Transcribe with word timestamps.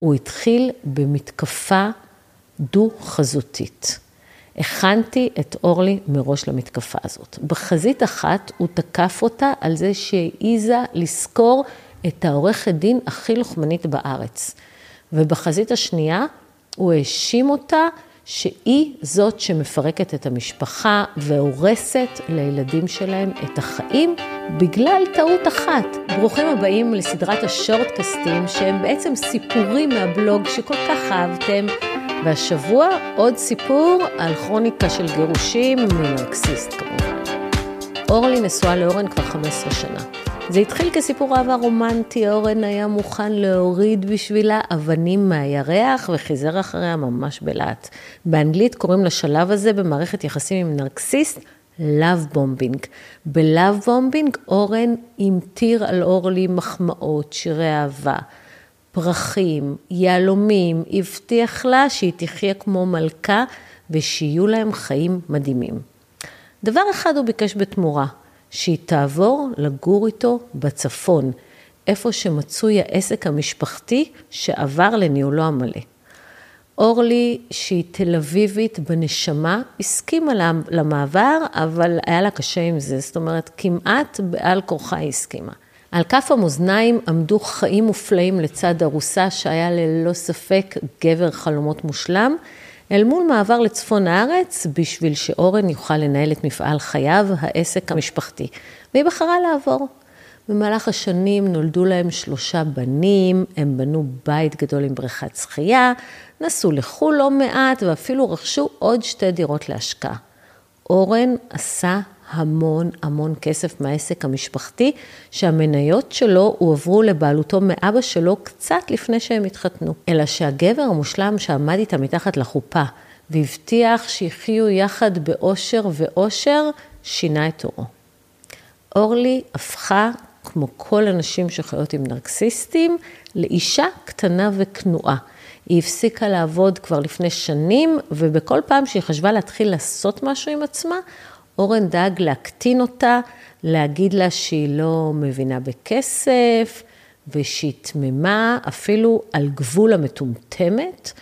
הוא 0.00 0.14
התחיל 0.14 0.70
במתקפה 0.84 1.88
דו-חזותית. 2.60 3.98
הכנתי 4.56 5.28
את 5.40 5.56
אורלי 5.64 6.00
מראש 6.08 6.48
למתקפה 6.48 6.98
הזאת. 7.04 7.38
בחזית 7.46 8.02
אחת 8.02 8.52
הוא 8.56 8.68
תקף 8.74 9.22
אותה 9.22 9.52
על 9.60 9.76
זה 9.76 9.94
שהעיזה 9.94 10.78
לזכור 10.94 11.64
את 12.06 12.24
העורכת 12.24 12.74
דין 12.74 13.00
הכי 13.06 13.34
לוחמנית 13.34 13.86
בארץ. 13.86 14.54
ובחזית 15.12 15.70
השנייה 15.70 16.24
הוא 16.76 16.92
האשים 16.92 17.50
אותה 17.50 17.86
שהיא 18.24 18.92
זאת 19.02 19.40
שמפרקת 19.40 20.14
את 20.14 20.26
המשפחה 20.26 21.04
והורסת 21.16 22.20
לילדים 22.28 22.88
שלהם 22.88 23.30
את 23.44 23.58
החיים 23.58 24.16
בגלל 24.58 25.02
טעות 25.14 25.48
אחת. 25.48 25.86
ברוכים 26.18 26.46
הבאים 26.46 26.94
לסדרת 26.94 27.44
השורטקסטים 27.44 28.48
שהם 28.48 28.82
בעצם 28.82 29.16
סיפורים 29.16 29.88
מהבלוג 29.88 30.46
שכל 30.46 30.74
כך 30.74 31.12
אהבתם. 31.12 31.66
והשבוע 32.24 32.88
עוד 33.16 33.36
סיפור 33.36 34.02
על 34.18 34.34
כרוניקה 34.34 34.90
של 34.90 35.06
גירושים 35.16 35.78
מנרקסיסט 35.78 36.72
כמובן. 36.72 37.22
אורלי 38.10 38.40
נשואה 38.40 38.76
לאורן 38.76 39.08
כבר 39.08 39.22
15 39.22 39.70
שנה. 39.72 40.29
זה 40.50 40.60
התחיל 40.60 40.90
כסיפור 40.90 41.36
אהבה 41.36 41.54
רומנטי, 41.54 42.28
אורן 42.28 42.64
היה 42.64 42.86
מוכן 42.86 43.32
להוריד 43.32 44.10
בשבילה 44.10 44.60
אבנים 44.72 45.28
מהירח 45.28 46.10
וחיזר 46.14 46.60
אחריה 46.60 46.96
ממש 46.96 47.40
בלהט. 47.40 47.88
באנגלית 48.24 48.74
קוראים 48.74 49.04
לשלב 49.04 49.50
הזה 49.50 49.72
במערכת 49.72 50.24
יחסים 50.24 50.66
עם 50.66 50.76
נרקסיסט 50.76 51.40
Love 51.78 52.34
Bombing. 52.34 52.86
ב-Love 53.26 53.86
Bombing 53.86 54.38
אורן 54.48 54.94
המטיר 55.18 55.84
על 55.84 56.02
אורלי 56.02 56.46
מחמאות, 56.46 57.32
שירי 57.32 57.70
אהבה, 57.70 58.16
פרחים, 58.92 59.76
יהלומים, 59.90 60.82
הבטיח 60.90 61.64
לה 61.64 61.90
שהיא 61.90 62.12
תחיה 62.16 62.54
כמו 62.54 62.86
מלכה 62.86 63.44
ושיהיו 63.90 64.46
להם 64.46 64.72
חיים 64.72 65.20
מדהימים. 65.28 65.78
דבר 66.64 66.82
אחד 66.90 67.16
הוא 67.16 67.24
ביקש 67.24 67.56
בתמורה, 67.56 68.06
שהיא 68.50 68.78
תעבור 68.84 69.48
לגור 69.56 70.06
איתו 70.06 70.40
בצפון, 70.54 71.32
איפה 71.86 72.12
שמצוי 72.12 72.80
העסק 72.80 73.26
המשפחתי 73.26 74.12
שעבר 74.30 74.96
לניהולו 74.96 75.42
המלא. 75.42 75.80
אורלי, 76.78 77.40
שהיא 77.50 77.84
תל 77.90 78.14
אביבית 78.14 78.78
בנשמה, 78.78 79.62
הסכימה 79.80 80.52
למעבר, 80.70 81.38
אבל 81.52 81.98
היה 82.06 82.22
לה 82.22 82.30
קשה 82.30 82.60
עם 82.60 82.80
זה, 82.80 83.00
זאת 83.00 83.16
אומרת, 83.16 83.50
כמעט 83.56 84.20
בעל 84.20 84.60
כורחה 84.60 84.96
היא 84.96 85.08
הסכימה. 85.08 85.52
על 85.92 86.04
כף 86.04 86.28
המאזניים 86.30 87.00
עמדו 87.08 87.38
חיים 87.38 87.84
מופלאים 87.84 88.40
לצד 88.40 88.82
ארוסה 88.82 89.30
שהיה 89.30 89.70
ללא 89.70 90.12
ספק 90.12 90.74
גבר 91.04 91.30
חלומות 91.30 91.84
מושלם, 91.84 92.36
אל 92.92 93.04
מול 93.04 93.26
מעבר 93.28 93.58
לצפון 93.58 94.06
הארץ, 94.06 94.66
בשביל 94.76 95.14
שאורן 95.14 95.68
יוכל 95.68 95.96
לנהל 95.96 96.32
את 96.32 96.44
מפעל 96.44 96.78
חייו, 96.78 97.26
העסק 97.40 97.92
המשפחתי. 97.92 98.46
והיא 98.94 99.04
בחרה 99.04 99.34
לעבור. 99.40 99.88
במהלך 100.48 100.88
השנים 100.88 101.48
נולדו 101.52 101.84
להם 101.84 102.10
שלושה 102.10 102.64
בנים, 102.64 103.44
הם 103.56 103.76
בנו 103.76 104.06
בית 104.26 104.62
גדול 104.62 104.84
עם 104.84 104.94
בריכת 104.94 105.36
שחייה, 105.36 105.92
נסעו 106.40 106.72
לחו"ל 106.72 107.14
לא 107.14 107.30
מעט 107.30 107.82
ואפילו 107.82 108.30
רכשו 108.30 108.68
עוד 108.78 109.02
שתי 109.02 109.32
דירות 109.32 109.68
להשקעה. 109.68 110.16
אורן 110.90 111.34
עשה 111.50 112.00
המון 112.30 112.90
המון 113.02 113.34
כסף 113.40 113.80
מהעסק 113.80 114.24
המשפחתי, 114.24 114.92
שהמניות 115.30 116.12
שלו 116.12 116.56
הועברו 116.58 117.02
לבעלותו 117.02 117.60
מאבא 117.60 118.00
שלו 118.00 118.36
קצת 118.36 118.90
לפני 118.90 119.20
שהם 119.20 119.44
התחתנו. 119.44 119.94
אלא 120.08 120.26
שהגבר 120.26 120.82
המושלם 120.82 121.38
שעמד 121.38 121.78
איתה 121.78 121.98
מתחת 121.98 122.36
לחופה 122.36 122.82
והבטיח 123.30 124.08
שיחיו 124.08 124.68
יחד 124.68 125.18
באושר 125.18 125.82
ואושר, 125.92 126.70
שינה 127.02 127.48
את 127.48 127.64
עורו. 127.64 127.84
אורלי 128.96 129.42
הפכה, 129.54 130.10
כמו 130.44 130.68
כל 130.76 131.06
הנשים 131.08 131.50
שחיות 131.50 131.92
עם 131.92 132.04
נרקסיסטים, 132.06 132.98
לאישה 133.34 133.86
קטנה 134.04 134.50
וכנועה. 134.56 135.16
היא 135.66 135.78
הפסיקה 135.78 136.28
לעבוד 136.28 136.78
כבר 136.78 137.00
לפני 137.00 137.30
שנים, 137.30 137.98
ובכל 138.10 138.60
פעם 138.66 138.86
שהיא 138.86 139.02
חשבה 139.02 139.32
להתחיל 139.32 139.70
לעשות 139.70 140.22
משהו 140.22 140.52
עם 140.52 140.62
עצמה, 140.62 140.96
אורן 141.60 141.88
דאג 141.88 142.22
להקטין 142.22 142.80
אותה, 142.80 143.20
להגיד 143.62 144.14
לה 144.14 144.30
שהיא 144.30 144.68
לא 144.68 145.12
מבינה 145.14 145.60
בכסף, 145.60 146.82
ושהיא 147.28 147.72
תממה, 147.80 148.58
אפילו 148.68 149.22
על 149.32 149.48
גבול 149.48 149.92
המטומטמת, 149.92 151.12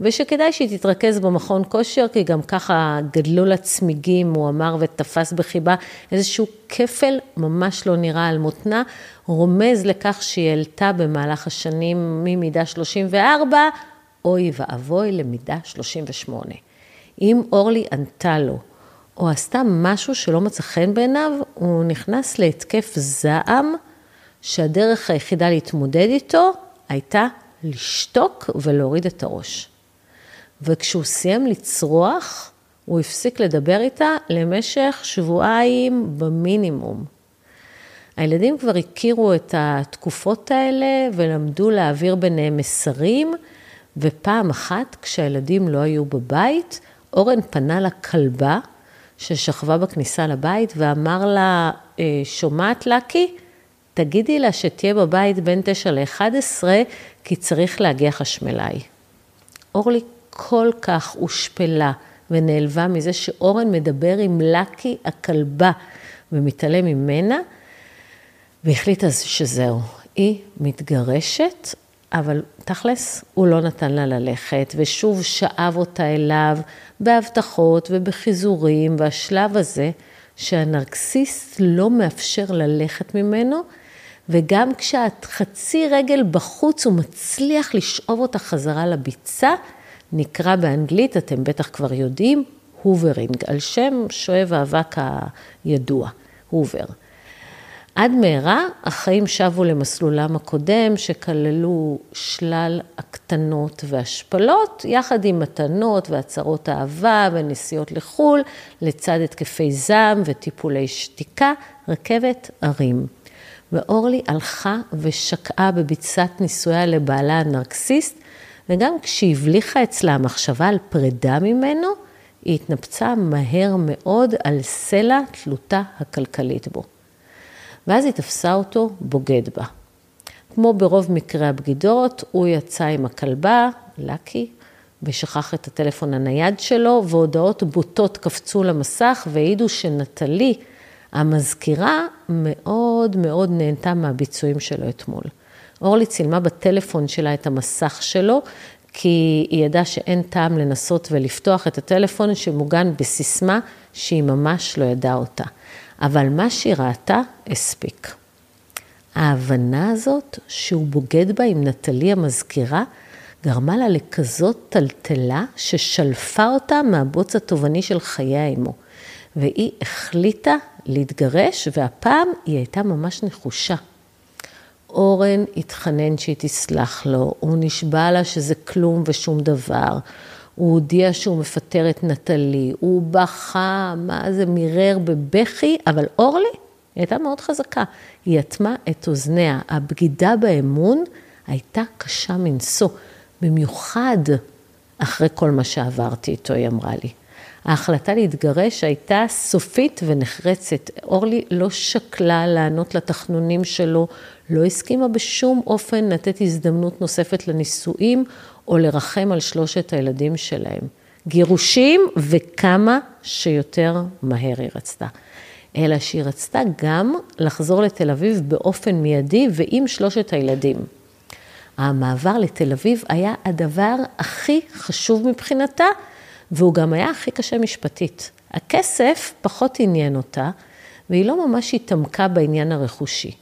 ושכדאי 0.00 0.52
שהיא 0.52 0.78
תתרכז 0.78 1.20
במכון 1.20 1.62
כושר, 1.68 2.06
כי 2.12 2.22
גם 2.22 2.42
ככה 2.42 2.98
גדלו 3.12 3.44
לה 3.44 3.56
צמיגים, 3.56 4.34
הוא 4.34 4.48
אמר, 4.48 4.76
ותפס 4.80 5.32
בחיבה 5.32 5.74
איזשהו 6.12 6.46
כפל 6.68 7.18
ממש 7.36 7.86
לא 7.86 7.96
נראה 7.96 8.28
על 8.28 8.38
מותנה, 8.38 8.82
רומז 9.26 9.86
לכך 9.86 10.18
שהיא 10.20 10.50
העלתה 10.50 10.92
במהלך 10.92 11.46
השנים 11.46 12.24
ממידה 12.24 12.66
34, 12.66 13.58
אוי 14.24 14.50
ואבוי 14.54 15.12
למידה 15.12 15.58
38. 15.64 16.54
אם 17.20 17.42
אורלי 17.52 17.84
ענתה 17.92 18.38
לו, 18.38 18.58
או 19.16 19.28
עשתה 19.28 19.62
משהו 19.64 20.14
שלא 20.14 20.40
מצא 20.40 20.62
חן 20.62 20.94
בעיניו, 20.94 21.32
הוא 21.54 21.84
נכנס 21.84 22.38
להתקף 22.38 22.92
זעם, 22.96 23.74
שהדרך 24.42 25.10
היחידה 25.10 25.50
להתמודד 25.50 26.06
איתו 26.08 26.52
הייתה 26.88 27.26
לשתוק 27.64 28.50
ולהוריד 28.54 29.06
את 29.06 29.22
הראש. 29.22 29.68
וכשהוא 30.62 31.04
סיים 31.04 31.46
לצרוח, 31.46 32.52
הוא 32.84 33.00
הפסיק 33.00 33.40
לדבר 33.40 33.80
איתה 33.80 34.08
למשך 34.30 35.00
שבועיים 35.02 36.14
במינימום. 36.18 37.04
הילדים 38.16 38.58
כבר 38.58 38.76
הכירו 38.76 39.34
את 39.34 39.54
התקופות 39.56 40.50
האלה 40.50 41.08
ולמדו 41.12 41.70
להעביר 41.70 42.14
ביניהם 42.14 42.56
מסרים, 42.56 43.34
ופעם 43.96 44.50
אחת, 44.50 44.96
כשהילדים 45.02 45.68
לא 45.68 45.78
היו 45.78 46.04
בבית, 46.04 46.80
אורן 47.12 47.40
פנה 47.50 47.80
לכלבה 47.80 48.58
ששכבה 49.18 49.78
בכניסה 49.78 50.26
לבית 50.26 50.72
ואמר 50.76 51.26
לה, 51.26 51.70
אה, 51.98 52.04
שומעת 52.24 52.86
לקי? 52.86 53.34
תגידי 53.94 54.38
לה 54.38 54.52
שתהיה 54.52 54.94
בבית 54.94 55.40
בין 55.40 55.60
9 55.64 55.90
ל-11, 55.90 56.64
כי 57.24 57.36
צריך 57.36 57.80
להגיע 57.80 58.10
חשמלאי. 58.10 58.80
אורלי 59.74 60.00
כל 60.30 60.70
כך 60.82 61.10
הושפלה 61.10 61.92
ונעלבה 62.30 62.88
מזה 62.88 63.12
שאורן 63.12 63.70
מדבר 63.70 64.18
עם 64.18 64.40
לקי 64.40 64.96
הכלבה 65.04 65.70
ומתעלם 66.32 66.84
ממנה, 66.84 67.38
והחליטה 68.64 69.10
שזהו, 69.10 69.80
היא 70.16 70.38
מתגרשת, 70.60 71.74
אבל 72.14 72.42
תכלס, 72.64 73.24
הוא 73.34 73.46
לא 73.46 73.60
נתן 73.60 73.92
לה 73.92 74.06
ללכת, 74.06 74.74
ושוב 74.76 75.22
שאב 75.22 75.76
אותה 75.76 76.14
אליו 76.14 76.58
בהבטחות 77.00 77.88
ובחיזורים, 77.92 78.96
והשלב 78.98 79.56
הזה 79.56 79.90
שהנרקסיסט 80.36 81.56
לא 81.58 81.90
מאפשר 81.90 82.44
ללכת 82.48 83.14
ממנו, 83.14 83.60
וגם 84.28 84.74
כשאת 84.74 85.24
חצי 85.24 85.88
רגל 85.88 86.22
בחוץ, 86.30 86.86
הוא 86.86 86.94
מצליח 86.94 87.74
לשאוב 87.74 88.20
אותה 88.20 88.38
חזרה 88.38 88.86
לביצה, 88.86 89.50
נקרא 90.12 90.56
באנגלית, 90.56 91.16
אתם 91.16 91.44
בטח 91.44 91.68
כבר 91.72 91.92
יודעים, 91.92 92.44
הוברינג, 92.82 93.36
על 93.46 93.58
שם 93.58 94.06
שואב 94.10 94.52
האבק 94.52 94.96
הידוע, 95.64 96.10
הובר. 96.50 96.84
עד 97.94 98.10
מהרה 98.10 98.64
החיים 98.84 99.26
שבו 99.26 99.64
למסלולם 99.64 100.36
הקודם, 100.36 100.96
שכללו 100.96 101.98
שלל 102.12 102.80
הקטנות 102.98 103.84
והשפלות, 103.88 104.84
יחד 104.88 105.24
עם 105.24 105.38
מתנות 105.38 106.10
והצהרות 106.10 106.68
אהבה 106.68 107.28
ונסיעות 107.32 107.92
לחו"ל, 107.92 108.42
לצד 108.82 109.18
התקפי 109.24 109.72
זעם 109.72 110.22
וטיפולי 110.24 110.88
שתיקה, 110.88 111.52
רכבת 111.88 112.50
ערים. 112.60 113.06
ואורלי 113.72 114.22
הלכה 114.28 114.76
ושקעה 114.92 115.72
בביצת 115.72 116.30
נישואיה 116.40 116.86
לבעלה 116.86 117.38
הנרקסיסט, 117.38 118.18
וגם 118.68 118.94
כשהבליחה 119.02 119.82
אצלה 119.82 120.14
המחשבה 120.14 120.68
על 120.68 120.78
פרידה 120.88 121.38
ממנו, 121.40 121.88
היא 122.44 122.54
התנפצה 122.54 123.14
מהר 123.14 123.76
מאוד 123.78 124.34
על 124.44 124.62
סלע 124.62 125.20
תלותה 125.42 125.82
הכלכלית 126.00 126.68
בו. 126.68 126.93
ואז 127.86 128.04
היא 128.04 128.12
תפסה 128.12 128.54
אותו 128.54 128.90
בוגד 129.00 129.42
בה. 129.56 129.64
כמו 130.54 130.74
ברוב 130.74 131.12
מקרי 131.12 131.46
הבגידות, 131.46 132.24
הוא 132.30 132.46
יצא 132.46 132.84
עם 132.84 133.04
הכלבה, 133.06 133.68
לקי, 133.98 134.50
ושכח 135.02 135.54
את 135.54 135.66
הטלפון 135.66 136.14
הנייד 136.14 136.60
שלו, 136.60 137.04
והודעות 137.06 137.62
בוטות 137.62 138.18
קפצו 138.18 138.64
למסך 138.64 139.28
והעידו 139.32 139.68
שנטלי, 139.68 140.54
המזכירה, 141.12 142.06
מאוד 142.28 143.16
מאוד 143.16 143.50
נהנתה 143.50 143.94
מהביצועים 143.94 144.60
שלו 144.60 144.88
אתמול. 144.88 145.22
אורלי 145.82 146.06
צילמה 146.06 146.40
בטלפון 146.40 147.08
שלה 147.08 147.34
את 147.34 147.46
המסך 147.46 147.98
שלו, 148.00 148.42
כי 148.92 149.46
היא 149.50 149.64
ידעה 149.64 149.84
שאין 149.84 150.22
טעם 150.22 150.58
לנסות 150.58 151.08
ולפתוח 151.10 151.66
את 151.66 151.78
הטלפון 151.78 152.34
שמוגן 152.34 152.92
בסיסמה 152.98 153.60
שהיא 153.92 154.22
ממש 154.22 154.78
לא 154.78 154.84
ידעה 154.84 155.14
אותה. 155.14 155.44
אבל 156.02 156.28
מה 156.28 156.50
שהיא 156.50 156.74
ראתה, 156.78 157.20
הספיק. 157.50 158.14
ההבנה 159.14 159.90
הזאת 159.90 160.38
שהוא 160.48 160.86
בוגד 160.86 161.36
בה 161.36 161.44
עם 161.44 161.64
נטלי 161.64 162.12
המזכירה, 162.12 162.84
גרמה 163.44 163.76
לה 163.76 163.88
לכזאת 163.88 164.56
טלטלה 164.68 165.44
ששלפה 165.56 166.46
אותה 166.46 166.82
מהבוץ 166.82 167.36
התובעני 167.36 167.82
של 167.82 168.00
חיי 168.00 168.36
האמו. 168.36 168.74
והיא 169.36 169.70
החליטה 169.82 170.56
להתגרש, 170.86 171.68
והפעם 171.76 172.28
היא 172.46 172.56
הייתה 172.56 172.82
ממש 172.82 173.22
נחושה. 173.22 173.74
אורן 174.90 175.44
התחנן 175.56 176.18
שהיא 176.18 176.36
תסלח 176.38 177.06
לו, 177.06 177.34
הוא 177.40 177.56
נשבע 177.60 178.10
לה 178.10 178.24
שזה 178.24 178.54
כלום 178.54 179.02
ושום 179.06 179.40
דבר. 179.40 179.98
הוא 180.54 180.72
הודיע 180.72 181.12
שהוא 181.12 181.38
מפטר 181.38 181.90
את 181.90 182.04
נטלי, 182.04 182.72
הוא 182.80 183.02
בכה, 183.10 183.94
מה 183.96 184.32
זה, 184.32 184.46
מירר 184.46 184.98
בבכי, 185.04 185.76
אבל 185.86 186.04
אורלי, 186.18 186.44
היא 186.94 187.02
הייתה 187.02 187.18
מאוד 187.18 187.40
חזקה. 187.40 187.84
היא 188.24 188.40
אטמה 188.40 188.74
את 188.90 189.08
אוזניה. 189.08 189.60
הבגידה 189.68 190.34
באמון 190.40 191.04
הייתה 191.46 191.82
קשה 191.98 192.36
מנשוא, 192.36 192.88
במיוחד 193.40 194.18
אחרי 194.98 195.28
כל 195.34 195.50
מה 195.50 195.64
שעברתי 195.64 196.30
איתו, 196.30 196.54
היא 196.54 196.68
אמרה 196.68 196.92
לי. 197.02 197.10
ההחלטה 197.64 198.14
להתגרש 198.14 198.84
הייתה 198.84 199.24
סופית 199.28 200.00
ונחרצת. 200.06 200.90
אורלי 201.02 201.44
לא 201.50 201.70
שקלה 201.70 202.46
לענות 202.46 202.94
לתחנונים 202.94 203.64
שלו, 203.64 204.08
לא 204.50 204.64
הסכימה 204.64 205.08
בשום 205.08 205.62
אופן 205.66 206.04
לתת 206.04 206.40
הזדמנות 206.40 207.00
נוספת 207.00 207.48
לנישואים 207.48 208.24
או 208.68 208.78
לרחם 208.78 209.32
על 209.32 209.40
שלושת 209.40 209.92
הילדים 209.92 210.36
שלהם. 210.36 210.82
גירושים 211.28 212.00
וכמה 212.16 212.98
שיותר 213.22 214.02
מהר 214.22 214.54
היא 214.60 214.70
רצתה. 214.74 215.06
אלא 215.76 215.98
שהיא 215.98 216.22
רצתה 216.22 216.60
גם 216.82 217.14
לחזור 217.38 217.82
לתל 217.82 218.10
אביב 218.10 218.40
באופן 218.48 218.94
מיידי 218.94 219.48
ועם 219.50 219.88
שלושת 219.88 220.32
הילדים. 220.32 220.76
המעבר 221.76 222.38
לתל 222.38 222.72
אביב 222.72 223.04
היה 223.08 223.34
הדבר 223.44 223.96
הכי 224.18 224.60
חשוב 224.74 225.28
מבחינתה, 225.28 225.84
והוא 226.50 226.74
גם 226.74 226.92
היה 226.92 227.10
הכי 227.10 227.30
קשה 227.30 227.58
משפטית. 227.58 228.30
הכסף 228.50 229.34
פחות 229.40 229.76
עניין 229.80 230.16
אותה, 230.16 230.50
והיא 231.10 231.24
לא 231.24 231.46
ממש 231.46 231.74
התעמקה 231.74 232.28
בעניין 232.28 232.72
הרכושי. 232.72 233.32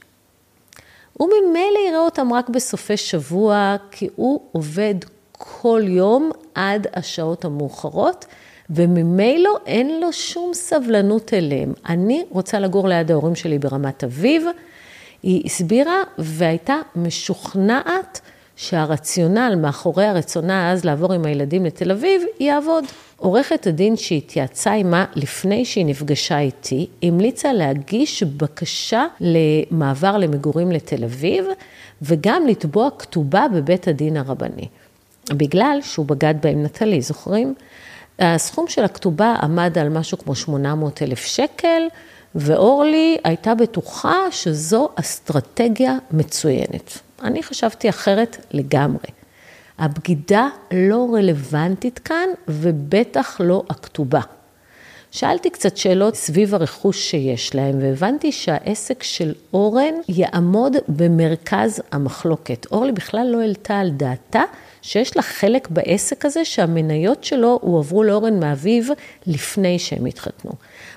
הוא 1.13 1.29
ממילא 1.29 1.79
יראה 1.89 1.99
אותם 1.99 2.33
רק 2.33 2.49
בסופי 2.49 2.97
שבוע, 2.97 3.75
כי 3.91 4.09
הוא 4.15 4.41
עובד 4.51 4.95
כל 5.45 5.81
יום 5.85 6.31
עד 6.55 6.87
השעות 6.93 7.45
המאוחרות, 7.45 8.25
וממילא 8.69 9.49
אין 9.65 9.99
לו 10.01 10.13
שום 10.13 10.53
סבלנות 10.53 11.33
אליהם. 11.33 11.73
אני 11.89 12.23
רוצה 12.29 12.59
לגור 12.59 12.87
ליד 12.87 13.11
ההורים 13.11 13.35
שלי 13.35 13.59
ברמת 13.59 14.03
אביב. 14.03 14.45
היא 15.23 15.41
הסבירה 15.45 16.03
והייתה 16.17 16.75
משוכנעת 16.95 18.21
שהרציונל 18.55 19.55
מאחורי 19.61 20.05
הרצונה 20.05 20.71
אז 20.71 20.85
לעבור 20.85 21.13
עם 21.13 21.25
הילדים 21.25 21.65
לתל 21.65 21.91
אביב, 21.91 22.21
יעבוד. 22.39 22.83
עורכת 23.17 23.67
הדין 23.67 23.95
שהתייעצה 23.95 24.73
עימה 24.73 25.05
לפני 25.15 25.65
שהיא 25.65 25.85
נפגשה 25.85 26.39
איתי, 26.39 26.87
המליצה 27.03 27.53
להגיש 27.53 28.23
בקשה 28.23 29.05
למעבר 29.19 30.17
למגורים 30.17 30.71
לתל 30.71 31.03
אביב, 31.03 31.45
וגם 32.01 32.47
לתבוע 32.47 32.89
כתובה 32.99 33.45
בבית 33.53 33.87
הדין 33.87 34.17
הרבני. 34.17 34.67
בגלל 35.29 35.79
שהוא 35.81 36.05
בגד 36.05 36.35
בה 36.41 36.49
עם 36.49 36.63
נטלי, 36.63 37.01
זוכרים? 37.01 37.53
הסכום 38.19 38.67
של 38.67 38.83
הכתובה 38.83 39.35
עמד 39.41 39.77
על 39.77 39.89
משהו 39.89 40.17
כמו 40.17 40.35
800 40.35 41.01
אלף 41.01 41.25
שקל, 41.25 41.83
ואורלי 42.35 43.17
הייתה 43.23 43.55
בטוחה 43.55 44.15
שזו 44.31 44.89
אסטרטגיה 44.95 45.97
מצוינת. 46.11 46.97
אני 47.23 47.43
חשבתי 47.43 47.89
אחרת 47.89 48.45
לגמרי. 48.51 49.07
הבגידה 49.79 50.47
לא 50.73 51.07
רלוונטית 51.13 51.99
כאן, 51.99 52.27
ובטח 52.47 53.37
לא 53.39 53.63
הכתובה. 53.69 54.21
שאלתי 55.11 55.49
קצת 55.49 55.77
שאלות 55.77 56.15
סביב 56.15 56.55
הרכוש 56.55 57.11
שיש 57.11 57.55
להם, 57.55 57.79
והבנתי 57.81 58.31
שהעסק 58.31 59.03
של 59.03 59.33
אורן 59.53 59.93
יעמוד 60.09 60.75
במרכז 60.87 61.81
המחלוקת. 61.91 62.65
אורלי 62.71 62.91
בכלל 62.91 63.27
לא 63.31 63.41
העלתה 63.41 63.79
על 63.79 63.89
דעתה 63.91 64.41
שיש 64.83 65.15
לה 65.15 65.21
חלק 65.21 65.67
בעסק 65.69 66.25
הזה, 66.25 66.45
שהמניות 66.45 67.23
שלו 67.23 67.59
הועברו 67.61 68.03
לאורן 68.03 68.39
מאביו 68.39 68.83
לפני 69.27 69.79
שהם 69.79 70.05
התחתנו. 70.05 70.51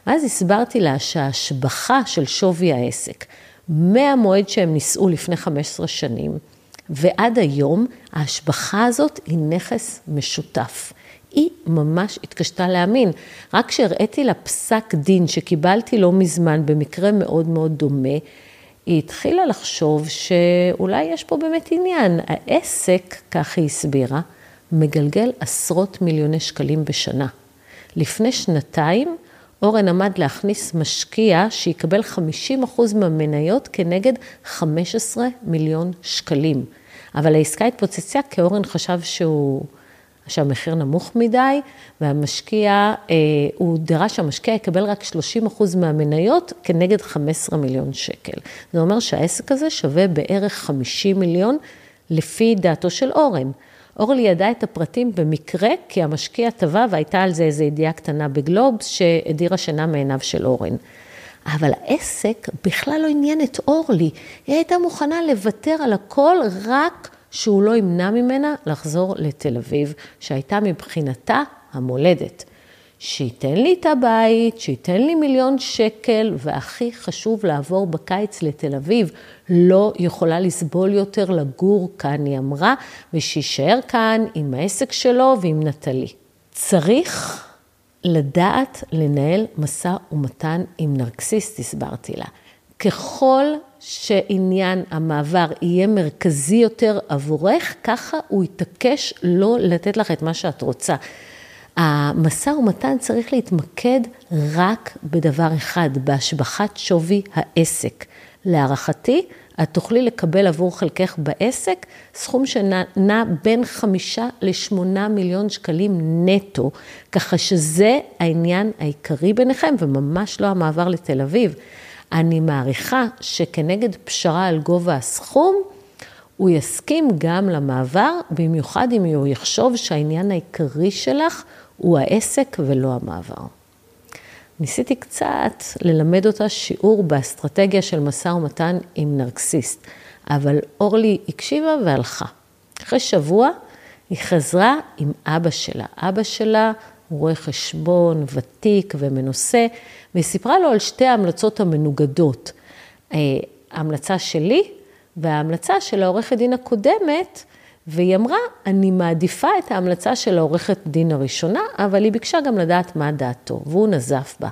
ואז 0.06 0.24
הסברתי 0.24 0.80
לה 0.80 0.98
שההשבחה 0.98 2.00
של 2.06 2.26
שווי 2.26 2.72
העסק, 2.72 3.24
מהמועד 3.68 4.48
שהם 4.48 4.72
נישאו 4.72 5.08
לפני 5.08 5.36
15 5.36 5.86
שנים, 5.86 6.38
ועד 6.90 7.38
היום, 7.38 7.86
ההשבחה 8.12 8.84
הזאת 8.84 9.20
היא 9.26 9.38
נכס 9.38 10.00
משותף. 10.08 10.92
היא 11.32 11.48
ממש 11.66 12.18
התקשתה 12.24 12.68
להאמין. 12.68 13.10
רק 13.54 13.68
כשהראיתי 13.68 14.24
לה 14.24 14.34
פסק 14.34 14.94
דין 14.94 15.26
שקיבלתי 15.26 15.98
לא 15.98 16.12
מזמן 16.12 16.66
במקרה 16.66 17.12
מאוד 17.12 17.48
מאוד 17.48 17.72
דומה, 17.78 18.18
היא 18.86 18.98
התחילה 18.98 19.46
לחשוב 19.46 20.08
שאולי 20.08 21.04
יש 21.04 21.24
פה 21.24 21.36
באמת 21.36 21.68
עניין. 21.70 22.20
העסק, 22.26 23.14
כך 23.30 23.58
היא 23.58 23.64
הסבירה, 23.64 24.20
מגלגל 24.72 25.32
עשרות 25.40 26.02
מיליוני 26.02 26.40
שקלים 26.40 26.84
בשנה. 26.84 27.26
לפני 27.96 28.32
שנתיים, 28.32 29.16
אורן 29.62 29.88
עמד 29.88 30.18
להכניס 30.18 30.74
משקיע 30.74 31.46
שיקבל 31.50 32.00
50% 32.00 32.16
מהמניות 32.94 33.68
כנגד 33.72 34.12
15 34.44 35.26
מיליון 35.42 35.92
שקלים. 36.02 36.64
אבל 37.14 37.34
העסקה 37.34 37.64
התפוצצה 37.66 38.20
כי 38.30 38.40
אורן 38.40 38.64
חשב 38.64 39.00
שהוא, 39.02 39.64
שהמחיר 40.28 40.74
נמוך 40.74 41.12
מדי, 41.14 41.60
והמשקיע, 42.00 42.94
אה, 43.10 43.14
הוא 43.56 43.78
דרש 43.78 44.16
שהמשקיע 44.16 44.54
יקבל 44.54 44.84
רק 44.84 45.02
30% 45.02 45.76
מהמניות 45.76 46.52
כנגד 46.62 47.02
15 47.02 47.58
מיליון 47.58 47.92
שקל. 47.92 48.40
זה 48.72 48.80
אומר 48.80 49.00
שהעסק 49.00 49.52
הזה 49.52 49.70
שווה 49.70 50.08
בערך 50.08 50.52
50 50.52 51.20
מיליון 51.20 51.58
לפי 52.10 52.54
דעתו 52.54 52.90
של 52.90 53.12
אורן. 53.12 53.50
אורלי 53.98 54.22
ידעה 54.22 54.50
את 54.50 54.62
הפרטים 54.62 55.12
במקרה, 55.14 55.68
כי 55.88 56.02
המשקיע 56.02 56.50
טבע 56.50 56.86
והייתה 56.90 57.22
על 57.22 57.32
זה 57.32 57.44
איזו 57.44 57.64
ידיעה 57.64 57.92
קטנה 57.92 58.28
בגלובס 58.28 58.86
שהדירה 58.86 59.56
שינה 59.56 59.86
מעיניו 59.86 60.18
של 60.22 60.46
אורן. 60.46 60.76
אבל 61.46 61.70
העסק 61.84 62.48
בכלל 62.64 63.00
לא 63.02 63.06
עניין 63.06 63.40
את 63.40 63.60
אורלי, 63.68 64.10
היא 64.46 64.56
הייתה 64.56 64.78
מוכנה 64.78 65.22
לוותר 65.22 65.76
על 65.82 65.92
הכל 65.92 66.36
רק 66.66 67.15
שהוא 67.36 67.62
לא 67.62 67.76
ימנע 67.76 68.10
ממנה 68.10 68.54
לחזור 68.66 69.14
לתל 69.18 69.56
אביב, 69.56 69.94
שהייתה 70.20 70.60
מבחינתה 70.60 71.42
המולדת. 71.72 72.44
שייתן 72.98 73.54
לי 73.54 73.76
את 73.80 73.86
הבית, 73.86 74.60
שייתן 74.60 75.02
לי 75.02 75.14
מיליון 75.14 75.58
שקל, 75.58 76.34
והכי 76.38 76.92
חשוב 76.92 77.46
לעבור 77.46 77.86
בקיץ 77.86 78.42
לתל 78.42 78.74
אביב. 78.74 79.10
לא 79.50 79.92
יכולה 79.98 80.40
לסבול 80.40 80.92
יותר 80.92 81.30
לגור 81.30 81.90
כאן, 81.98 82.26
היא 82.26 82.38
אמרה, 82.38 82.74
ושיישאר 83.14 83.78
כאן 83.88 84.24
עם 84.34 84.54
העסק 84.54 84.92
שלו 84.92 85.34
ועם 85.40 85.62
נטלי. 85.62 86.12
צריך 86.52 87.44
לדעת 88.04 88.84
לנהל 88.92 89.46
משא 89.58 89.96
ומתן 90.12 90.64
עם 90.78 90.96
נרקסיסט, 90.96 91.58
הסברתי 91.58 92.12
לה. 92.16 92.26
ככל 92.78 93.44
שעניין 93.88 94.82
המעבר 94.90 95.46
יהיה 95.62 95.86
מרכזי 95.86 96.56
יותר 96.56 96.98
עבורך, 97.08 97.74
ככה 97.84 98.16
הוא 98.28 98.44
יתעקש 98.44 99.14
לא 99.22 99.56
לתת 99.60 99.96
לך 99.96 100.10
את 100.10 100.22
מה 100.22 100.34
שאת 100.34 100.62
רוצה. 100.62 100.94
המשא 101.76 102.50
ומתן 102.50 102.96
צריך 103.00 103.32
להתמקד 103.32 104.00
רק 104.54 104.96
בדבר 105.04 105.48
אחד, 105.56 105.90
בהשבחת 106.04 106.76
שווי 106.76 107.22
העסק. 107.34 108.04
להערכתי, 108.44 109.26
את 109.62 109.68
תוכלי 109.72 110.02
לקבל 110.02 110.46
עבור 110.46 110.78
חלקך 110.78 111.14
בעסק 111.18 111.86
סכום 112.14 112.46
שנע 112.46 113.24
בין 113.44 113.64
חמישה 113.64 114.28
לשמונה 114.42 115.08
מיליון 115.08 115.48
שקלים 115.48 115.98
נטו, 116.28 116.70
ככה 117.12 117.38
שזה 117.38 117.98
העניין 118.20 118.70
העיקרי 118.78 119.32
ביניכם 119.32 119.74
וממש 119.78 120.40
לא 120.40 120.46
המעבר 120.46 120.88
לתל 120.88 121.20
אביב. 121.20 121.54
אני 122.12 122.40
מעריכה 122.40 123.04
שכנגד 123.20 123.96
פשרה 124.04 124.46
על 124.46 124.58
גובה 124.58 124.96
הסכום, 124.96 125.62
הוא 126.36 126.50
יסכים 126.50 127.08
גם 127.18 127.48
למעבר, 127.48 128.12
במיוחד 128.30 128.88
אם 128.92 129.04
הוא 129.04 129.26
יחשוב 129.26 129.76
שהעניין 129.76 130.30
העיקרי 130.30 130.90
שלך 130.90 131.44
הוא 131.76 131.98
העסק 131.98 132.56
ולא 132.60 132.98
המעבר. 133.02 133.46
ניסיתי 134.60 134.94
קצת 134.94 135.62
ללמד 135.82 136.26
אותה 136.26 136.48
שיעור 136.48 137.02
באסטרטגיה 137.02 137.82
של 137.82 138.00
משא 138.00 138.28
ומתן 138.28 138.78
עם 138.94 139.16
נרקסיסט. 139.18 139.86
אבל 140.30 140.58
אורלי 140.80 141.18
הקשיבה 141.28 141.74
והלכה. 141.84 142.24
אחרי 142.82 143.00
שבוע 143.00 143.50
היא 144.10 144.18
חזרה 144.18 144.76
עם 144.98 145.12
אבא 145.26 145.50
שלה. 145.50 145.86
אבא 145.96 146.22
שלה 146.22 146.72
רואה 147.10 147.34
חשבון, 147.34 148.24
ותיק 148.34 148.94
ומנוסה, 148.98 149.66
והיא 150.14 150.24
סיפרה 150.24 150.58
לו 150.58 150.68
על 150.68 150.78
שתי 150.78 151.04
ההמלצות 151.04 151.60
המנוגדות. 151.60 152.52
אה, 153.12 153.18
ההמלצה 153.70 154.18
שלי 154.18 154.62
וההמלצה 155.16 155.80
של 155.80 156.02
העורכת 156.02 156.36
דין 156.36 156.52
הקודמת, 156.52 157.42
והיא 157.86 158.16
אמרה, 158.16 158.36
אני 158.66 158.90
מעדיפה 158.90 159.48
את 159.58 159.70
ההמלצה 159.70 160.16
של 160.16 160.38
העורכת 160.38 160.78
דין 160.86 161.12
הראשונה, 161.12 161.60
אבל 161.78 162.04
היא 162.04 162.12
ביקשה 162.12 162.38
גם 162.40 162.58
לדעת 162.58 162.96
מה 162.96 163.12
דעתו, 163.12 163.60
והוא 163.66 163.88
נזף 163.88 164.36
בה. 164.40 164.48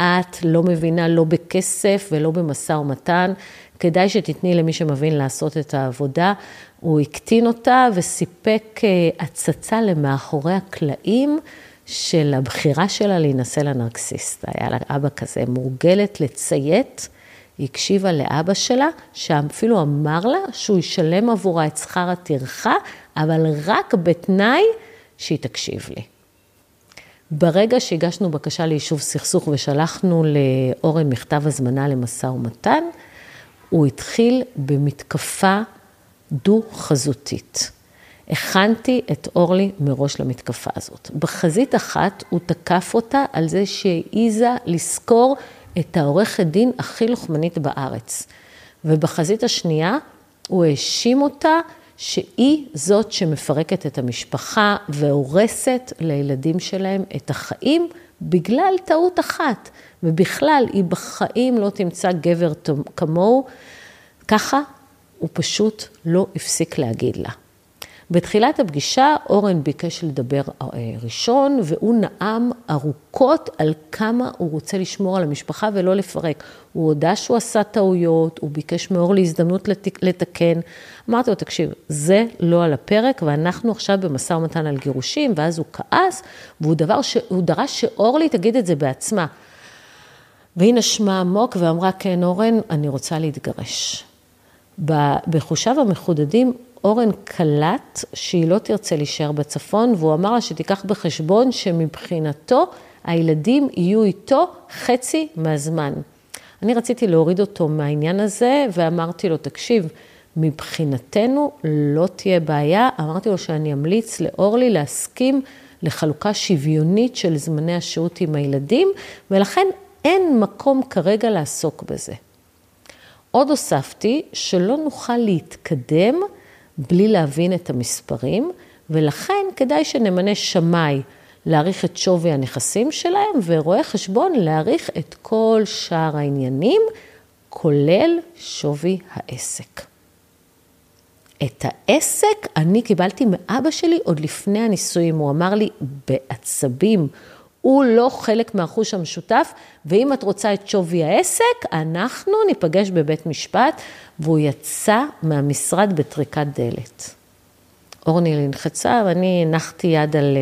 את 0.00 0.36
לא 0.44 0.62
מבינה 0.62 1.08
לא 1.08 1.24
בכסף 1.24 2.08
ולא 2.12 2.30
במשא 2.30 2.72
ומתן, 2.72 3.32
כדאי 3.78 4.08
שתתני 4.08 4.54
למי 4.54 4.72
שמבין 4.72 5.18
לעשות 5.18 5.56
את 5.56 5.74
העבודה. 5.74 6.32
הוא 6.80 7.00
הקטין 7.00 7.46
אותה 7.46 7.88
וסיפק 7.94 8.80
אה, 8.84 8.88
הצצה 9.24 9.80
למאחורי 9.80 10.52
הקלעים 10.52 11.38
של 11.88 12.34
הבחירה 12.36 12.88
שלה 12.88 13.18
להינשא 13.18 13.60
לנרקסיסט. 13.60 14.44
היה 14.46 14.70
לה 14.70 14.76
אבא 14.88 15.08
כזה, 15.16 15.44
מורגלת 15.48 16.20
לציית. 16.20 17.08
היא 17.58 17.68
הקשיבה 17.70 18.12
לאבא 18.12 18.54
שלה, 18.54 18.88
שאפילו 19.12 19.82
אמר 19.82 20.20
לה 20.20 20.38
שהוא 20.52 20.78
ישלם 20.78 21.30
עבורה 21.30 21.66
את 21.66 21.76
שכר 21.76 22.10
הטרחה, 22.10 22.74
אבל 23.16 23.46
רק 23.64 23.94
בתנאי 23.94 24.62
שהיא 25.18 25.38
תקשיב 25.38 25.88
לי. 25.96 26.02
ברגע 27.30 27.80
שהגשנו 27.80 28.30
בקשה 28.30 28.66
ליישוב 28.66 29.00
סכסוך 29.00 29.48
ושלחנו 29.48 30.24
לאורן 30.24 31.08
מכתב 31.08 31.42
הזמנה 31.46 31.88
למשא 31.88 32.26
ומתן, 32.26 32.84
הוא 33.70 33.86
התחיל 33.86 34.42
במתקפה 34.56 35.60
דו-חזותית. 36.32 37.70
הכנתי 38.30 39.00
את 39.12 39.28
אורלי 39.36 39.70
מראש 39.80 40.20
למתקפה 40.20 40.70
הזאת. 40.76 41.10
בחזית 41.18 41.74
אחת 41.74 42.24
הוא 42.28 42.40
תקף 42.46 42.94
אותה 42.94 43.24
על 43.32 43.48
זה 43.48 43.66
שהעיזה 43.66 44.50
לזכור 44.66 45.36
את 45.78 45.96
העורכת 45.96 46.46
דין 46.46 46.72
הכי 46.78 47.08
לוחמנית 47.08 47.58
בארץ. 47.58 48.26
ובחזית 48.84 49.42
השנייה 49.42 49.96
הוא 50.48 50.64
האשים 50.64 51.22
אותה 51.22 51.60
שהיא 51.96 52.66
זאת 52.74 53.12
שמפרקת 53.12 53.86
את 53.86 53.98
המשפחה 53.98 54.76
והורסת 54.88 55.92
לילדים 56.00 56.60
שלהם 56.60 57.02
את 57.16 57.30
החיים 57.30 57.88
בגלל 58.22 58.74
טעות 58.84 59.20
אחת. 59.20 59.70
ובכלל, 60.02 60.66
היא 60.72 60.84
בחיים 60.84 61.58
לא 61.58 61.70
תמצא 61.70 62.12
גבר 62.12 62.52
כמוהו. 62.96 63.46
ככה 64.28 64.60
הוא 65.18 65.28
פשוט 65.32 65.84
לא 66.04 66.26
הפסיק 66.36 66.78
להגיד 66.78 67.16
לה. 67.16 67.30
בתחילת 68.10 68.60
הפגישה 68.60 69.16
אורן 69.28 69.62
ביקש 69.62 70.04
לדבר 70.04 70.40
אה, 70.62 70.66
ראשון, 71.02 71.60
והוא 71.62 71.94
נאם 71.94 72.50
ארוכות 72.70 73.50
על 73.58 73.74
כמה 73.92 74.30
הוא 74.38 74.50
רוצה 74.50 74.78
לשמור 74.78 75.16
על 75.16 75.22
המשפחה 75.22 75.68
ולא 75.74 75.94
לפרק. 75.94 76.44
הוא 76.72 76.86
הודה 76.86 77.16
שהוא 77.16 77.36
עשה 77.36 77.62
טעויות, 77.64 78.38
הוא 78.38 78.50
ביקש 78.50 78.90
מאורלי 78.90 79.22
הזדמנות 79.22 79.68
לתקן. 80.02 80.60
אמרתי 81.10 81.30
לו, 81.30 81.36
תקשיב, 81.36 81.70
זה 81.88 82.26
לא 82.40 82.64
על 82.64 82.72
הפרק, 82.72 83.22
ואנחנו 83.26 83.72
עכשיו 83.72 83.98
במשא 84.00 84.32
ומתן 84.32 84.66
על 84.66 84.76
גירושים, 84.76 85.32
ואז 85.36 85.58
הוא 85.58 85.66
כעס, 85.72 86.22
והוא 86.60 86.74
דבר 86.74 87.02
ש... 87.02 87.16
דרש 87.42 87.80
שאורלי 87.80 88.28
תגיד 88.28 88.56
את 88.56 88.66
זה 88.66 88.76
בעצמה. 88.76 89.26
והיא 90.56 90.74
נשמה 90.74 91.20
עמוק 91.20 91.56
ואמרה, 91.60 91.92
כן, 91.92 92.24
אורן, 92.24 92.58
אני 92.70 92.88
רוצה 92.88 93.18
להתגרש. 93.18 94.04
בחושיו 95.28 95.80
המחודדים, 95.80 96.52
אורן 96.84 97.08
קלט 97.24 98.04
שהיא 98.14 98.48
לא 98.48 98.58
תרצה 98.58 98.96
להישאר 98.96 99.32
בצפון, 99.32 99.94
והוא 99.96 100.14
אמר 100.14 100.32
לה 100.32 100.40
שתיקח 100.40 100.84
בחשבון 100.84 101.52
שמבחינתו 101.52 102.66
הילדים 103.04 103.68
יהיו 103.76 104.02
איתו 104.02 104.46
חצי 104.70 105.28
מהזמן. 105.36 105.92
אני 106.62 106.74
רציתי 106.74 107.06
להוריד 107.06 107.40
אותו 107.40 107.68
מהעניין 107.68 108.20
הזה, 108.20 108.66
ואמרתי 108.72 109.28
לו, 109.28 109.36
תקשיב, 109.36 109.88
מבחינתנו 110.36 111.50
לא 111.64 112.06
תהיה 112.16 112.40
בעיה. 112.40 112.88
אמרתי 113.00 113.28
לו 113.28 113.38
שאני 113.38 113.72
אמליץ 113.72 114.20
לאורלי 114.20 114.70
להסכים 114.70 115.42
לחלוקה 115.82 116.34
שוויונית 116.34 117.16
של 117.16 117.36
זמני 117.36 117.74
השהות 117.74 118.20
עם 118.20 118.34
הילדים, 118.34 118.88
ולכן 119.30 119.66
אין 120.04 120.40
מקום 120.40 120.82
כרגע 120.90 121.30
לעסוק 121.30 121.82
בזה. 121.82 122.12
עוד 123.30 123.50
הוספתי 123.50 124.22
שלא 124.32 124.76
נוכל 124.76 125.16
להתקדם 125.16 126.14
בלי 126.78 127.08
להבין 127.08 127.52
את 127.52 127.70
המספרים, 127.70 128.52
ולכן 128.90 129.46
כדאי 129.56 129.84
שנמנה 129.84 130.34
שמאי 130.34 131.02
להעריך 131.46 131.84
את 131.84 131.96
שווי 131.96 132.32
הנכסים 132.32 132.92
שלהם, 132.92 133.40
ורואה 133.44 133.84
חשבון 133.84 134.32
להעריך 134.32 134.90
את 134.98 135.14
כל 135.22 135.62
שאר 135.64 136.16
העניינים, 136.16 136.82
כולל 137.48 138.18
שווי 138.36 138.98
העסק. 139.12 139.80
את 141.42 141.64
העסק 141.64 142.46
אני 142.56 142.82
קיבלתי 142.82 143.24
מאבא 143.24 143.70
שלי 143.70 143.98
עוד 144.04 144.20
לפני 144.20 144.58
הנישואים, 144.58 145.18
הוא 145.18 145.30
אמר 145.30 145.54
לי 145.54 145.68
בעצבים, 146.08 147.08
הוא 147.60 147.84
לא 147.84 148.08
חלק 148.08 148.54
מהחוש 148.54 148.94
המשותף, 148.94 149.52
ואם 149.86 150.12
את 150.12 150.22
רוצה 150.22 150.54
את 150.54 150.68
שווי 150.68 151.04
העסק, 151.04 151.72
אנחנו 151.72 152.32
ניפגש 152.46 152.90
בבית 152.90 153.26
משפט, 153.26 153.80
והוא 154.18 154.38
יצא 154.38 155.04
מהמשרד 155.22 155.92
בטריקת 155.96 156.46
דלת. 156.54 157.14
אורני 158.06 158.46
נלחצה, 158.46 159.02
ואני 159.06 159.42
הנחתי 159.46 159.86
יד 159.86 160.16
על, 160.16 160.36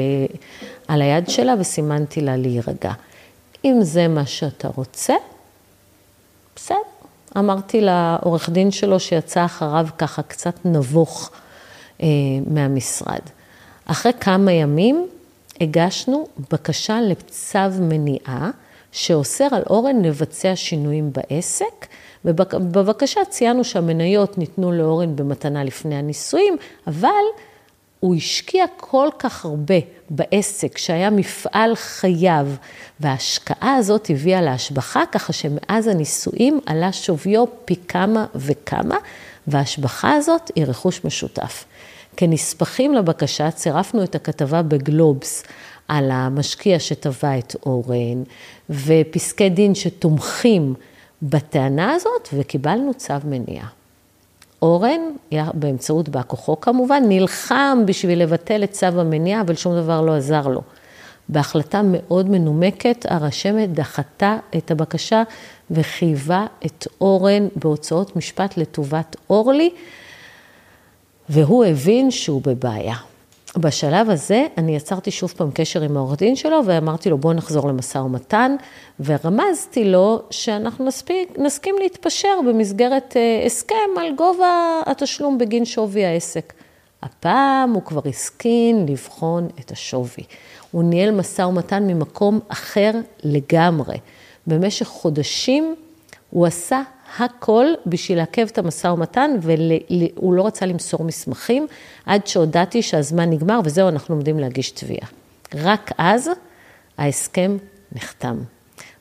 על 0.89 1.03
היד 1.03 1.29
שלה 1.29 1.55
וסימנתי 1.59 2.21
לה 2.21 2.37
להירגע. 2.37 2.93
אם 3.65 3.79
זה 3.83 4.09
מה 4.09 4.27
שאתה 4.27 4.69
רוצה, 4.77 5.15
בסדר. 6.57 6.77
אמרתי 7.39 7.81
לעורך 7.81 8.51
דין 8.51 8.71
שלו 8.71 9.01
שיצא 9.01 9.45
אחריו 9.45 9.87
ככה 9.99 10.23
קצת 10.23 10.55
נבוך 10.65 11.31
אה, 12.03 12.07
מהמשרד. 12.47 13.21
אחרי 13.87 14.13
כמה 14.21 14.53
ימים 14.53 15.07
הגשנו 15.61 16.27
בקשה 16.53 17.01
לצו 17.01 17.59
מניעה 17.81 18.51
שאוסר 18.93 19.49
על 19.53 19.63
אורן 19.71 20.03
לבצע 20.03 20.53
שינויים 20.57 21.11
בעסק, 21.13 21.87
ובבקשה 22.25 23.21
ציינו 23.25 23.65
שהמניות 23.65 24.39
ניתנו 24.39 24.73
לאורן 24.73 25.17
במתנה 25.17 25.65
לפני 25.65 25.95
הנישואים, 25.97 26.57
אבל 26.87 27.09
הוא 28.01 28.15
השקיע 28.15 28.65
כל 28.77 29.09
כך 29.19 29.45
הרבה 29.45 29.75
בעסק 30.11 30.79
שהיה 30.79 31.11
מפעל 31.11 31.75
חייו, 31.75 32.47
וההשקעה 33.01 33.75
הזאת 33.75 34.11
הביאה 34.11 34.43
להשבחה, 34.43 35.03
ככה 35.13 35.33
שמאז 35.33 35.87
הנישואים 35.87 36.61
עלה 36.67 36.93
שוויו 36.93 37.45
פי 37.65 37.77
כמה 37.89 38.27
וכמה, 38.35 38.97
וההשבחה 39.47 40.13
הזאת 40.13 40.51
היא 40.55 40.65
רכוש 40.65 41.05
משותף. 41.05 41.65
כנספחים 42.17 42.95
לבקשה 42.95 43.51
צירפנו 43.51 44.05
את 44.05 44.15
הכתבה 44.15 44.63
בגלובס 44.63 45.45
על 45.89 46.11
המשקיע 46.11 46.79
שטבע 46.79 47.39
את 47.39 47.57
אורן, 47.67 48.23
ופסקי 48.71 49.49
דין 49.49 49.75
שתומכים 49.75 50.75
בטענה 51.23 51.93
הזאת, 51.93 52.29
וקיבלנו 52.33 52.95
צו 52.95 53.15
מניעה. 53.25 53.67
אורן, 54.63 55.01
באמצעות 55.55 56.09
בא 56.09 56.21
כוחו 56.27 56.61
כמובן, 56.61 57.03
נלחם 57.09 57.79
בשביל 57.87 58.23
לבטל 58.23 58.65
את 58.65 58.71
צו 58.71 58.87
המניעה, 58.87 59.41
אבל 59.41 59.55
שום 59.55 59.77
דבר 59.77 60.01
לא 60.01 60.17
עזר 60.17 60.49
לו. 60.49 60.61
בהחלטה 61.29 61.81
מאוד 61.85 62.31
מנומקת, 62.31 63.07
הרשמת 63.09 63.73
דחתה 63.73 64.37
את 64.57 64.71
הבקשה 64.71 65.23
וחייבה 65.71 66.47
את 66.67 66.87
אורן 67.01 67.49
בהוצאות 67.57 68.17
משפט 68.17 68.57
לטובת 68.57 69.17
אורלי, 69.31 69.71
והוא 71.29 71.65
הבין 71.65 72.11
שהוא 72.11 72.43
בבעיה. 72.45 72.97
בשלב 73.59 74.11
הזה 74.11 74.47
אני 74.59 74.77
יצרתי 74.77 75.11
שוב 75.11 75.35
פעם 75.37 75.51
קשר 75.55 75.83
עם 75.83 75.97
העורך 75.97 76.19
דין 76.19 76.37
שלו 76.37 76.61
ואמרתי 76.67 77.11
לו 77.11 77.19
בוא 77.19 77.33
נחזור 77.33 77.69
למשא 77.69 77.99
ומתן 77.99 78.57
ורמזתי 79.01 79.85
לו 79.85 80.23
שאנחנו 80.31 80.85
נספיק, 80.85 81.39
נסכים 81.39 81.75
להתפשר 81.83 82.39
במסגרת 82.49 83.17
אה, 83.17 83.43
הסכם 83.47 83.99
על 84.01 84.15
גובה 84.17 84.81
התשלום 84.87 85.39
בגין 85.39 85.65
שווי 85.65 86.05
העסק. 86.05 86.53
הפעם 87.03 87.73
הוא 87.73 87.83
כבר 87.83 88.01
הסכין 88.09 88.87
לבחון 88.89 89.49
את 89.61 89.71
השווי. 89.71 90.25
הוא 90.71 90.85
ניהל 90.85 91.11
משא 91.11 91.43
ומתן 91.43 91.83
ממקום 91.87 92.41
אחר 92.49 92.91
לגמרי. 93.25 93.97
במשך 94.47 94.87
חודשים 94.87 95.75
הוא 96.31 96.47
עשה 96.47 96.83
הכל 97.19 97.67
בשביל 97.87 98.19
לעכב 98.19 98.47
את 98.53 98.59
המשא 98.59 98.87
ומתן, 98.87 99.31
והוא 99.41 100.35
לא 100.35 100.47
רצה 100.47 100.67
למסור 100.67 101.05
מסמכים, 101.05 101.67
עד 102.07 102.27
שהודעתי 102.27 102.83
שהזמן 102.83 103.31
נגמר, 103.31 103.61
וזהו, 103.65 103.89
אנחנו 103.89 104.15
עומדים 104.15 104.39
להגיש 104.39 104.71
תביעה. 104.71 105.09
רק 105.55 105.91
אז 105.99 106.31
ההסכם 106.99 107.57
נחתם. 107.93 108.37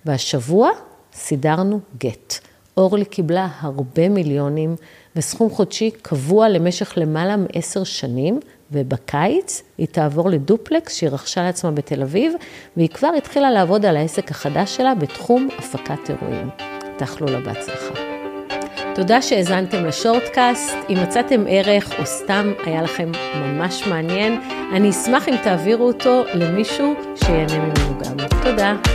והשבוע 0.06 0.70
סידרנו 1.14 1.80
גט. 1.98 2.40
אורלי 2.78 3.06
קיבלה 3.06 3.48
הרבה 3.60 4.10
מיליונים, 4.10 4.76
וסכום 5.16 5.50
חודשי 5.50 5.92
קבוע 5.92 6.50
למשך 6.50 6.94
למעלה 6.98 7.36
מעשר 7.38 7.84
שנים, 7.84 8.40
ובקיץ 8.72 9.64
היא 9.78 9.88
תעבור 9.88 10.30
לדופלקס 10.30 10.96
שהיא 10.96 11.10
רכשה 11.10 11.44
לעצמה 11.44 11.72
בתל 11.72 12.02
אביב, 12.02 12.34
והיא 12.78 12.90
כבר 12.90 13.12
התחילה 13.18 13.52
לעבוד 13.52 13.86
על 13.86 13.98
העסק 13.98 14.32
החדש 14.32 14.78
שלה 14.78 14.96
בתחום 14.96 15.48
הפקת 15.60 16.10
אירועים. 16.10 16.65
תאכלו 16.98 17.28
לה 17.28 17.40
בהצלחה. 17.40 17.94
תודה 18.96 19.22
שהאזנתם 19.22 19.86
לשורטקאסט, 19.86 20.76
אם 20.90 20.98
מצאתם 21.04 21.44
ערך 21.48 22.00
או 22.00 22.06
סתם 22.06 22.54
היה 22.66 22.82
לכם 22.82 23.12
ממש 23.36 23.88
מעניין, 23.88 24.42
אני 24.76 24.90
אשמח 24.90 25.30
אם 25.30 25.36
תעבירו 25.44 25.88
אותו 25.88 26.24
למישהו 26.34 26.94
שיהנה 27.16 27.58
ממנו 27.58 28.00
גם. 28.00 28.28
תודה. 28.44 28.95